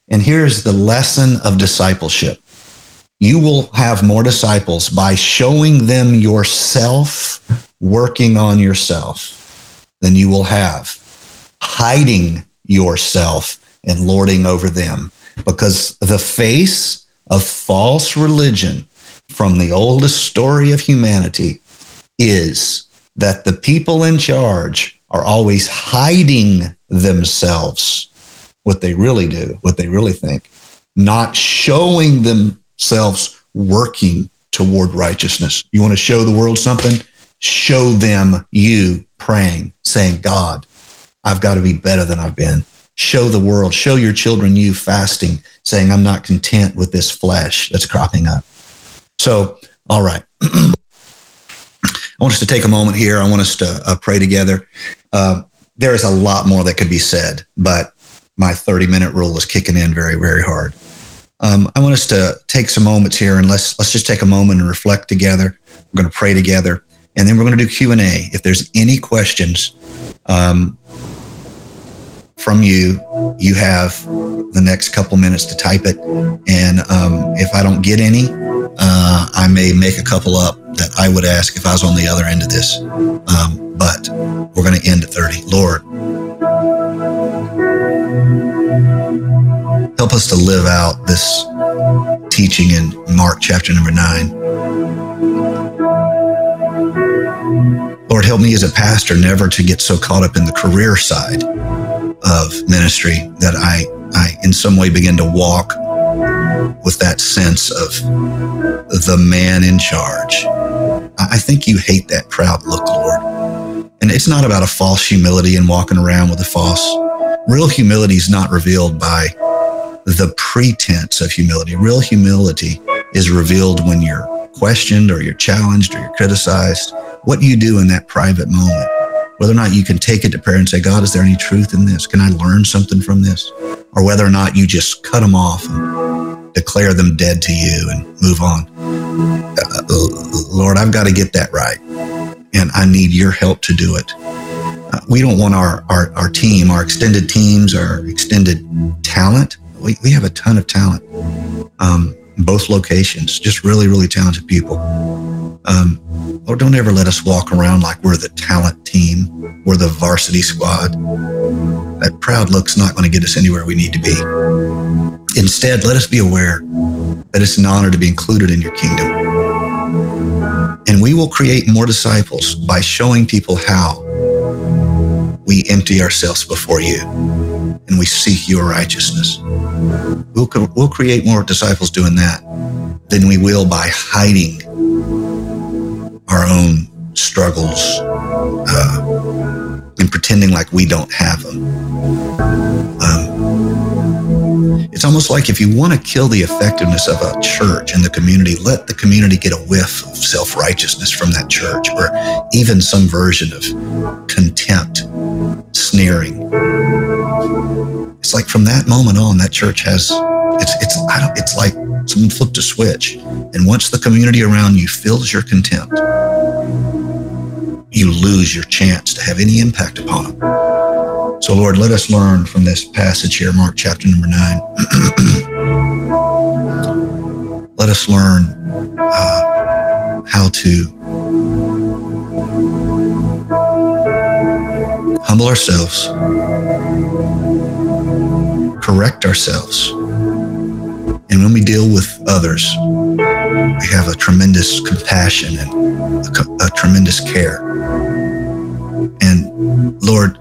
[0.08, 2.42] And here's the lesson of discipleship
[3.20, 10.44] you will have more disciples by showing them yourself, working on yourself, than you will
[10.44, 10.98] have
[11.60, 15.10] hiding yourself and lording over them.
[15.44, 18.86] Because the face of false religion
[19.28, 21.60] from the oldest story of humanity
[22.18, 28.08] is that the people in charge are always hiding themselves,
[28.64, 30.50] what they really do, what they really think,
[30.96, 32.22] not showing
[32.78, 35.64] themselves working toward righteousness.
[35.72, 37.04] You want to show the world something?
[37.40, 40.66] Show them you praying, saying, God,
[41.24, 42.64] I've got to be better than I've been.
[42.94, 47.68] Show the world, show your children you fasting, saying, I'm not content with this flesh
[47.68, 48.44] that's cropping up.
[49.18, 50.22] So, all right.
[50.42, 50.74] I
[52.20, 53.18] want us to take a moment here.
[53.18, 54.68] I want us to uh, pray together.
[55.12, 55.42] Uh,
[55.76, 57.92] there is a lot more that could be said, but
[58.36, 60.74] my 30 minute rule is kicking in very, very hard.
[61.40, 64.26] Um, I want us to take some moments here and let's let's just take a
[64.26, 65.58] moment and reflect together.
[65.92, 66.84] We're going to pray together,
[67.16, 68.28] and then we're going to do Q and A.
[68.32, 69.74] If there's any questions,
[70.26, 70.78] um,
[72.38, 73.00] from you.
[73.38, 74.04] You have
[74.52, 75.98] the next couple minutes to type it.
[76.48, 80.90] And um, if I don't get any, uh, I may make a couple up that
[80.98, 82.78] I would ask if I was on the other end of this.
[82.78, 84.08] Um, but
[84.54, 85.42] we're going to end at 30.
[85.46, 85.82] Lord,
[89.98, 91.44] help us to live out this
[92.30, 94.30] teaching in Mark chapter number nine.
[98.08, 100.96] Lord, help me as a pastor never to get so caught up in the career
[100.96, 103.84] side of ministry that I,
[104.16, 105.74] I in some way begin to walk
[106.84, 107.90] with that sense of
[109.04, 110.44] the man in charge.
[111.18, 113.20] I think you hate that proud look, Lord.
[114.00, 116.86] And it's not about a false humility and walking around with a false.
[117.48, 119.26] Real humility is not revealed by
[120.16, 121.76] the pretense of humility.
[121.76, 122.80] Real humility
[123.14, 126.92] is revealed when you're questioned or you're challenged or you're criticized.
[127.24, 128.90] What you do in that private moment?
[129.38, 131.36] whether or not you can take it to prayer and say, God, is there any
[131.36, 132.06] truth in this?
[132.06, 133.50] Can I learn something from this?
[133.92, 137.88] Or whether or not you just cut them off and declare them dead to you
[137.90, 138.68] and move on.
[139.56, 139.82] Uh,
[140.50, 141.78] Lord, I've got to get that right.
[142.52, 144.12] And I need your help to do it.
[144.18, 148.66] Uh, we don't want our, our, our team, our extended teams, our extended
[149.04, 149.58] talent.
[149.80, 151.02] We, we have a ton of talent.
[151.78, 154.78] Um, both locations, just really, really talented people.
[155.64, 156.00] Um,
[156.46, 160.42] or don't ever let us walk around like we're the talent team, we're the varsity
[160.42, 160.92] squad.
[162.00, 164.14] That proud look's not going to get us anywhere we need to be.
[165.38, 166.60] Instead, let us be aware
[167.32, 169.08] that it's an honor to be included in your kingdom.
[170.88, 174.00] And we will create more disciples by showing people how
[175.46, 177.37] we empty ourselves before you
[177.88, 179.38] and we seek your righteousness.
[180.34, 182.42] We'll, we'll create more disciples doing that
[183.08, 184.62] than we will by hiding
[186.28, 191.64] our own struggles uh, and pretending like we don't have them.
[193.00, 193.48] Um,
[194.92, 198.10] it's almost like if you want to kill the effectiveness of a church and the
[198.10, 202.10] community, let the community get a whiff of self righteousness from that church or
[202.52, 203.62] even some version of
[204.28, 205.04] contempt,
[205.76, 206.48] sneering.
[208.18, 210.10] It's like from that moment on, that church has
[210.60, 211.72] it's it's I don't it's like
[212.08, 215.94] someone flipped a switch, and once the community around you feels your contempt,
[217.90, 220.38] you lose your chance to have any impact upon them.
[221.40, 224.60] So, Lord, let us learn from this passage here, Mark chapter number nine.
[227.76, 230.84] let us learn uh, how to
[235.22, 236.08] humble ourselves,
[238.88, 246.64] correct ourselves, and when we deal with others, we have a tremendous compassion and a,
[246.64, 247.58] a tremendous care.
[249.20, 250.38] And Lord,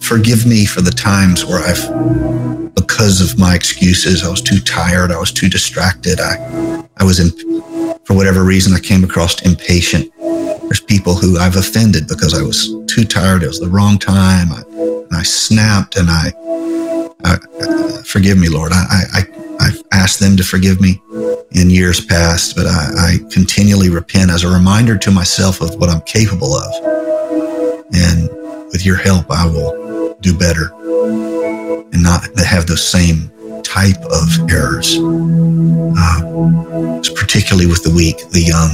[0.00, 5.10] forgive me for the times where I've, because of my excuses, I was too tired,
[5.10, 7.30] I was too distracted, I, I was, in,
[8.04, 10.12] for whatever reason, I came across impatient.
[10.20, 13.42] There's people who I've offended because I was too tired.
[13.42, 14.52] It was the wrong time.
[14.52, 14.62] I,
[15.10, 16.30] I snapped and I,
[18.04, 18.72] Forgive me, Lord.
[18.72, 19.22] I, I,
[19.60, 21.02] I've asked them to forgive me
[21.52, 25.90] in years past, but I, I, continually repent as a reminder to myself of what
[25.90, 26.72] I'm capable of.
[27.92, 28.28] And
[28.72, 30.72] with your help, I will do better
[31.92, 33.30] and not have those same
[33.78, 36.18] type of errors, uh,
[37.14, 38.70] particularly with the weak, the young.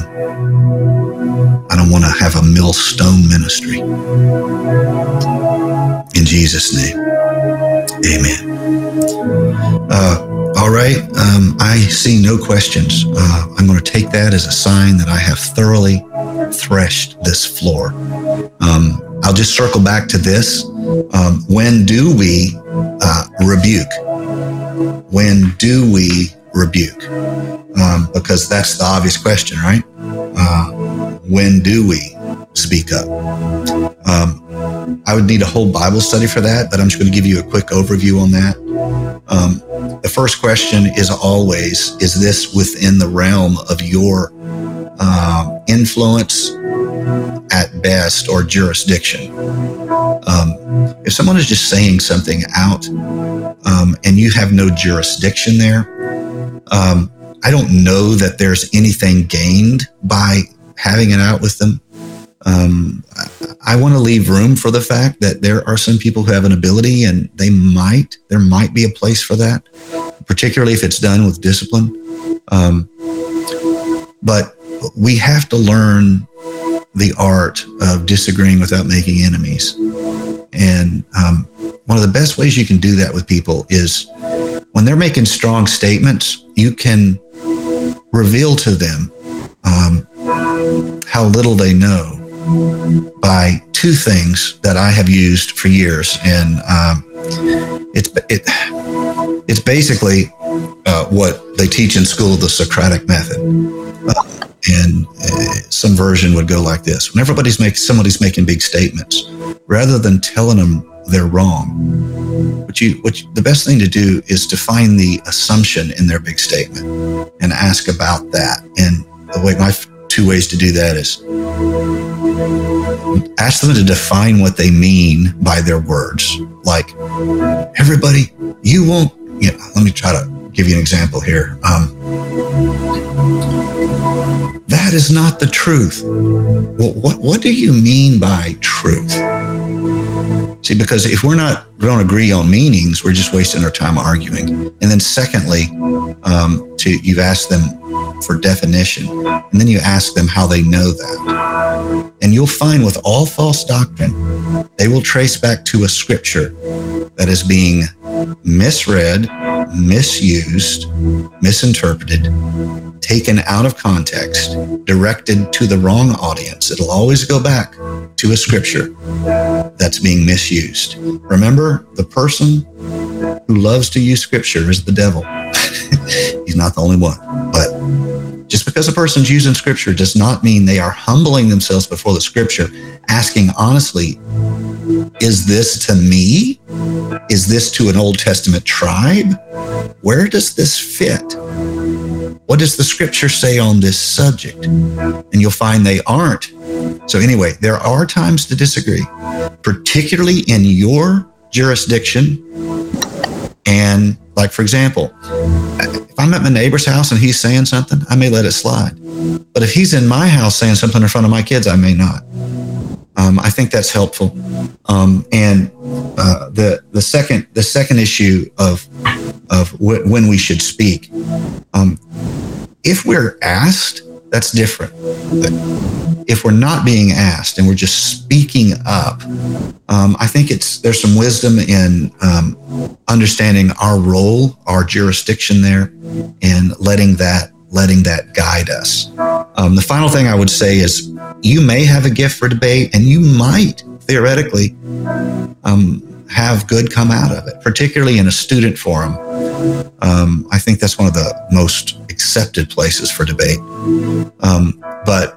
[1.70, 3.80] I don't want to have a millstone ministry.
[6.18, 6.98] In Jesus' name,
[8.12, 8.40] amen.
[9.90, 10.33] Uh,
[10.64, 10.96] all right.
[10.96, 13.04] Um, I see no questions.
[13.06, 16.02] Uh, I'm going to take that as a sign that I have thoroughly
[16.54, 17.88] threshed this floor.
[18.62, 20.64] Um, I'll just circle back to this.
[21.12, 23.92] Um, when do we uh, rebuke?
[25.12, 27.10] When do we rebuke?
[27.78, 29.82] Um, because that's the obvious question, right?
[29.98, 30.70] Uh,
[31.28, 32.16] when do we
[32.54, 33.04] speak up?
[35.06, 37.26] I would need a whole Bible study for that, but I'm just going to give
[37.26, 38.56] you a quick overview on that.
[39.28, 44.32] Um, the first question is always Is this within the realm of your
[44.98, 46.50] uh, influence
[47.52, 49.32] at best or jurisdiction?
[50.26, 50.54] Um,
[51.04, 52.86] if someone is just saying something out
[53.66, 55.90] um, and you have no jurisdiction there,
[56.70, 57.10] um,
[57.44, 60.42] I don't know that there's anything gained by
[60.76, 61.80] having it out with them.
[62.44, 63.02] Um,
[63.62, 66.44] I want to leave room for the fact that there are some people who have
[66.44, 69.62] an ability and they might, there might be a place for that,
[70.26, 72.42] particularly if it's done with discipline.
[72.48, 72.88] Um,
[74.22, 74.56] but
[74.96, 76.26] we have to learn
[76.94, 79.74] the art of disagreeing without making enemies.
[80.52, 81.44] And um,
[81.86, 84.06] one of the best ways you can do that with people is
[84.72, 87.18] when they're making strong statements, you can
[88.12, 89.10] reveal to them
[89.64, 90.06] um,
[91.06, 92.23] how little they know
[93.20, 97.04] by two things that I have used for years, and um,
[97.94, 98.42] it's it,
[99.48, 100.32] it's basically
[100.86, 103.38] uh, what they teach in school, the Socratic method.
[104.06, 108.62] Uh, and uh, some version would go like this: When everybody's making somebody's making big
[108.62, 109.24] statements,
[109.66, 114.22] rather than telling them they're wrong, what you what you, the best thing to do
[114.26, 118.62] is to find the assumption in their big statement and ask about that.
[118.78, 119.72] And the way my
[120.14, 121.20] two ways to do that is
[123.40, 126.38] ask them to define what they mean by their words.
[126.62, 126.94] Like,
[127.76, 131.58] everybody, you won't, know, let me try to give you an example here.
[131.64, 131.98] Um,
[134.68, 136.04] that is not the truth.
[136.04, 139.10] Well, what, what do you mean by truth?
[140.64, 143.98] See, because if we're not, we don't agree on meanings, we're just wasting our time
[143.98, 144.48] arguing.
[144.80, 145.64] And then secondly,
[146.22, 152.12] um, you've asked them for definition, and then you ask them how they know that.
[152.22, 156.50] And you'll find with all false doctrine, they will trace back to a scripture
[157.16, 157.84] that is being
[158.44, 159.28] misread,
[159.74, 160.90] misused,
[161.42, 162.24] misinterpreted,
[163.00, 166.70] taken out of context, directed to the wrong audience.
[166.70, 167.74] It'll always go back
[168.16, 168.88] to a scripture
[169.76, 170.96] that's being misused.
[170.98, 172.64] Remember, the person
[173.46, 175.22] who loves to use scripture is the devil.
[176.46, 177.18] He's not the only one.
[177.52, 182.14] But just because a person's using scripture does not mean they are humbling themselves before
[182.14, 182.68] the scripture,
[183.08, 184.18] asking honestly,
[185.20, 186.60] is this to me?
[187.30, 189.40] Is this to an Old Testament tribe?
[190.02, 191.34] Where does this fit?
[192.46, 194.66] What does the scripture say on this subject?
[194.66, 196.52] And you'll find they aren't
[197.06, 199.04] So, anyway, there are times to disagree,
[199.62, 202.42] particularly in your jurisdiction.
[203.66, 208.16] And, like, for example, if I'm at my neighbor's house and he's saying something, I
[208.16, 208.94] may let it slide.
[209.52, 211.94] But if he's in my house saying something in front of my kids, I may
[211.94, 212.24] not.
[213.16, 214.36] Um, I think that's helpful.
[214.86, 215.70] Um, and
[216.18, 218.86] uh, the the second the second issue of
[219.50, 221.10] of when we should speak,
[221.74, 221.98] um,
[222.82, 224.02] if we're asked,
[224.34, 224.92] that's different.
[225.40, 225.52] But
[226.26, 229.22] if we're not being asked and we're just speaking up,
[229.88, 235.92] um, I think it's there's some wisdom in um, understanding our role, our jurisdiction there,
[236.42, 239.08] and letting that letting that guide us.
[239.56, 241.12] Um, the final thing I would say is
[241.42, 244.76] you may have a gift for debate and you might theoretically
[245.64, 249.14] um, have good come out of it, particularly in a student forum.
[250.00, 253.58] Um, I think that's one of the most accepted places for debate.
[254.50, 255.34] Um, but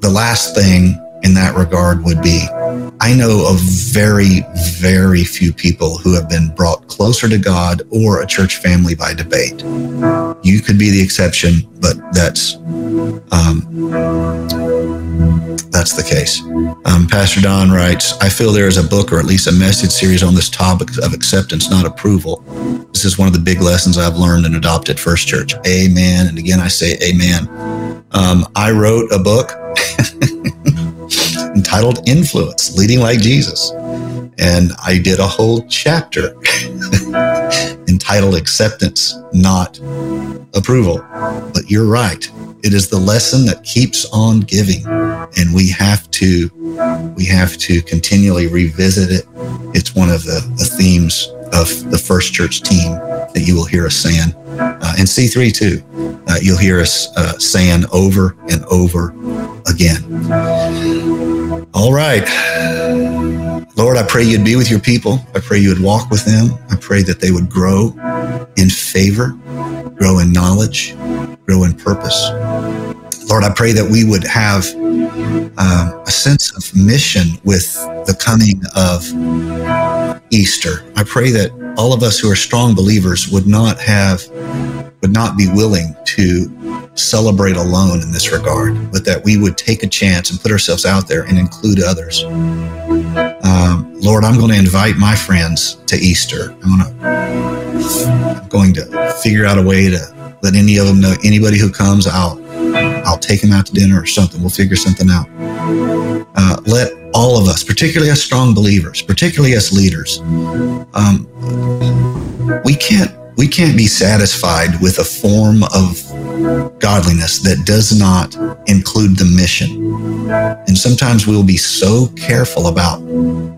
[0.00, 2.46] the last thing in that regard would be
[3.02, 4.44] I know of very,
[4.78, 9.14] very few people who have been brought closer to God or a church family by
[9.14, 9.62] debate.
[10.42, 12.56] You could be the exception, but that's
[13.32, 13.66] um,
[15.70, 16.42] that's the case.
[16.84, 19.90] Um, Pastor Don writes, I feel there is a book or at least a message
[19.90, 22.42] series on this topic of acceptance, not approval.
[22.92, 25.54] This is one of the big lessons I've learned and adopted First Church.
[25.66, 26.26] Amen.
[26.26, 27.48] And again, I say amen.
[28.12, 29.52] Um, I wrote a book
[31.54, 33.70] entitled Influence Leading Like Jesus.
[34.38, 36.34] And I did a whole chapter
[37.88, 39.78] entitled Acceptance, Not
[40.54, 41.04] Approval.
[41.54, 42.28] But you're right.
[42.62, 44.84] It is the lesson that keeps on giving.
[44.86, 46.50] And we have to
[47.16, 49.26] we have to continually revisit it.
[49.74, 53.86] It's one of the, the themes of the first church team that you will hear
[53.86, 54.34] us saying.
[54.58, 55.82] Uh, and C3 too.
[56.28, 59.10] Uh, you'll hear us uh, saying over and over
[59.66, 60.04] again.
[61.74, 62.28] All right.
[63.80, 65.24] Lord, I pray you'd be with your people.
[65.34, 66.50] I pray you would walk with them.
[66.70, 67.94] I pray that they would grow
[68.58, 69.28] in favor,
[69.96, 70.94] grow in knowledge,
[71.46, 72.28] grow in purpose.
[73.30, 74.66] Lord, I pray that we would have
[75.56, 77.74] um, a sense of mission with
[78.04, 79.02] the coming of
[80.30, 80.84] Easter.
[80.96, 84.28] I pray that all of us who are strong believers would not have,
[85.00, 89.82] would not be willing to celebrate alone in this regard, but that we would take
[89.82, 92.24] a chance and put ourselves out there and include others.
[93.60, 96.52] Um, Lord, I'm going to invite my friends to Easter.
[96.62, 101.00] I'm going to, I'm going to figure out a way to let any of them
[101.00, 101.14] know.
[101.22, 102.40] Anybody who comes, I'll
[103.06, 104.40] I'll take them out to dinner or something.
[104.40, 105.26] We'll figure something out.
[106.36, 110.20] Uh, let all of us, particularly as strong believers, particularly as leaders,
[110.94, 111.26] um,
[112.64, 115.98] we can't we can't be satisfied with a form of
[116.78, 118.36] godliness that does not
[118.68, 120.30] include the mission.
[120.68, 123.00] And sometimes we'll be so careful about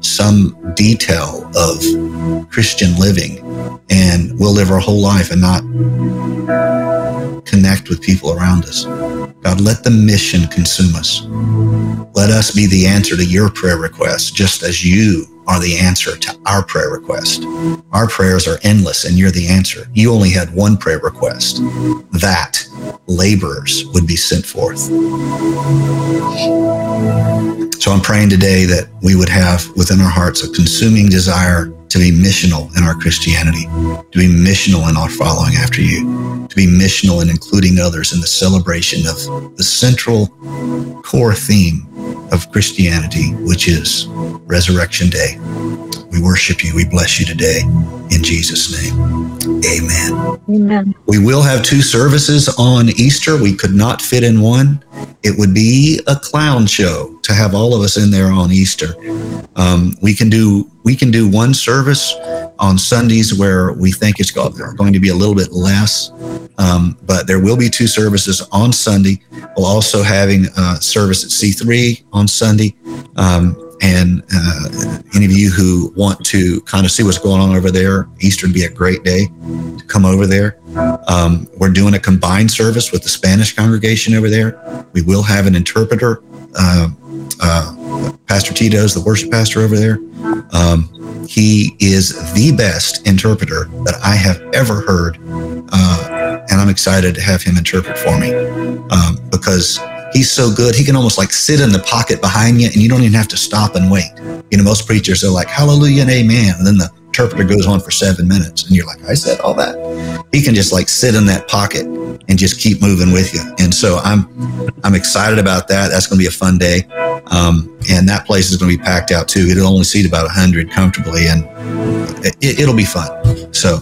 [0.00, 3.40] some detail of Christian living
[3.90, 5.62] and we'll live our whole life and not
[7.44, 8.84] connect with people around us.
[8.84, 11.22] God, let the mission consume us.
[12.14, 16.16] Let us be the answer to your prayer request, just as you are the answer
[16.16, 17.44] to our prayer request.
[17.92, 19.86] Our prayers are endless, and you're the answer.
[19.92, 21.56] You only had one prayer request
[22.12, 22.64] that
[23.06, 24.78] laborers would be sent forth.
[27.80, 31.98] So I'm praying today that we would have within our hearts a consuming desire to
[31.98, 36.66] be missional in our Christianity, to be missional in our following after you, to be
[36.66, 40.28] missional in including others in the celebration of the central
[41.02, 41.86] core theme
[42.32, 44.06] of Christianity, which is
[44.46, 45.36] Resurrection Day.
[46.12, 46.74] We worship you.
[46.74, 47.62] We bless you today
[48.10, 49.32] in Jesus' name.
[49.64, 50.38] Amen.
[50.50, 50.94] Amen.
[51.06, 53.40] We will have two services on Easter.
[53.40, 54.84] We could not fit in one.
[55.22, 58.94] It would be a clown show to have all of us in there on Easter.
[59.56, 62.14] Um, we can do we can do one service
[62.58, 66.10] on Sundays where we think it's going to be a little bit less,
[66.58, 69.22] um, but there will be two services on Sunday.
[69.56, 72.74] We'll also having a service at C3 on Sunday.
[73.16, 77.54] Um, and uh, any of you who want to kind of see what's going on
[77.54, 80.58] over there, Easter would be a great day to come over there.
[81.08, 84.86] Um, we're doing a combined service with the Spanish congregation over there.
[84.92, 86.22] We will have an interpreter.
[86.56, 86.90] Uh,
[87.40, 89.98] uh, pastor Tito's the worship pastor over there.
[90.52, 90.88] Um,
[91.26, 95.18] he is the best interpreter that I have ever heard.
[95.72, 98.32] Uh, and I'm excited to have him interpret for me
[98.90, 99.78] um, because
[100.12, 100.74] he's so good.
[100.74, 103.28] He can almost like sit in the pocket behind you and you don't even have
[103.28, 104.10] to stop and wait.
[104.50, 106.54] You know, most preachers are like, hallelujah and amen.
[106.58, 109.54] And then the interpreter goes on for seven minutes and you're like, I said all
[109.54, 110.24] that.
[110.32, 113.42] He can just like sit in that pocket and just keep moving with you.
[113.58, 114.28] And so I'm,
[114.84, 115.88] I'm excited about that.
[115.90, 116.82] That's going to be a fun day.
[117.26, 119.46] Um, and that place is going to be packed out too.
[119.48, 121.46] It'll only seat about a 100 comfortably, and
[122.42, 123.10] it, will be fun.
[123.54, 123.78] So,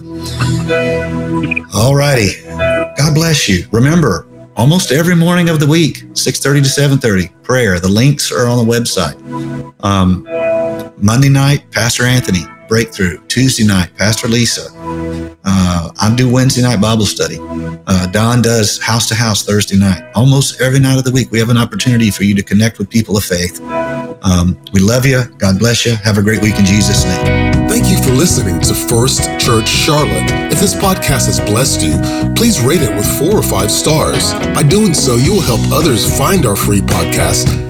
[1.75, 2.43] all righty.
[2.97, 3.67] God bless you.
[3.73, 4.27] Remember,
[4.61, 7.81] almost every morning of the week, 6:30 to 7:30, prayer.
[7.81, 9.17] The links are on the website.
[9.83, 10.29] Um,
[10.99, 13.19] Monday night, Pastor Anthony, breakthrough.
[13.27, 14.71] Tuesday night, Pastor Lisa.
[15.45, 17.37] Uh, I do Wednesday night Bible study.
[17.41, 20.09] Uh, Don does house to house Thursday night.
[20.15, 22.89] Almost every night of the week, we have an opportunity for you to connect with
[22.89, 23.61] people of faith.
[24.23, 25.25] Um, we love you.
[25.39, 25.97] God bless you.
[25.97, 27.69] Have a great week in Jesus' name.
[27.69, 30.31] Thank you for listening to First Church Charlotte.
[30.53, 31.99] If this podcast has blessed you,
[32.35, 34.33] please rate it with four or five stars.
[34.55, 37.70] By doing so, you will help others find our free podcast